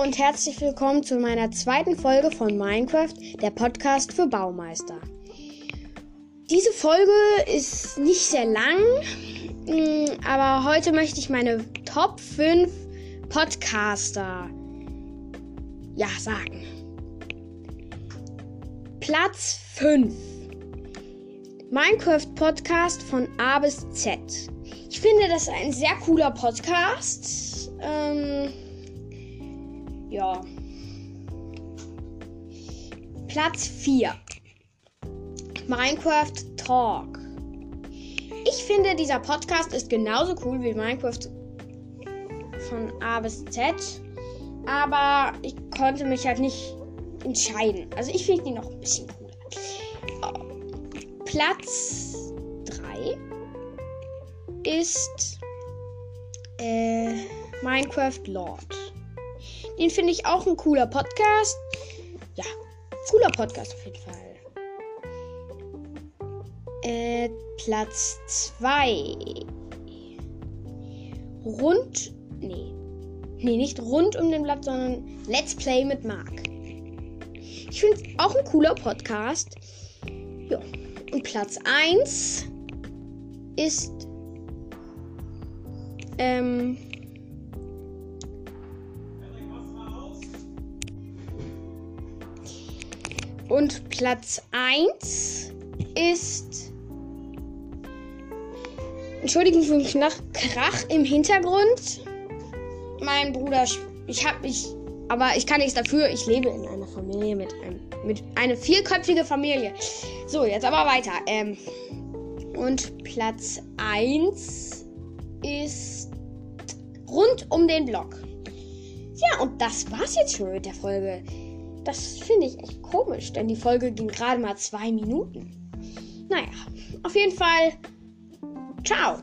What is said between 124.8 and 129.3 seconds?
Minuten. Naja, auf jeden Fall. Ciao.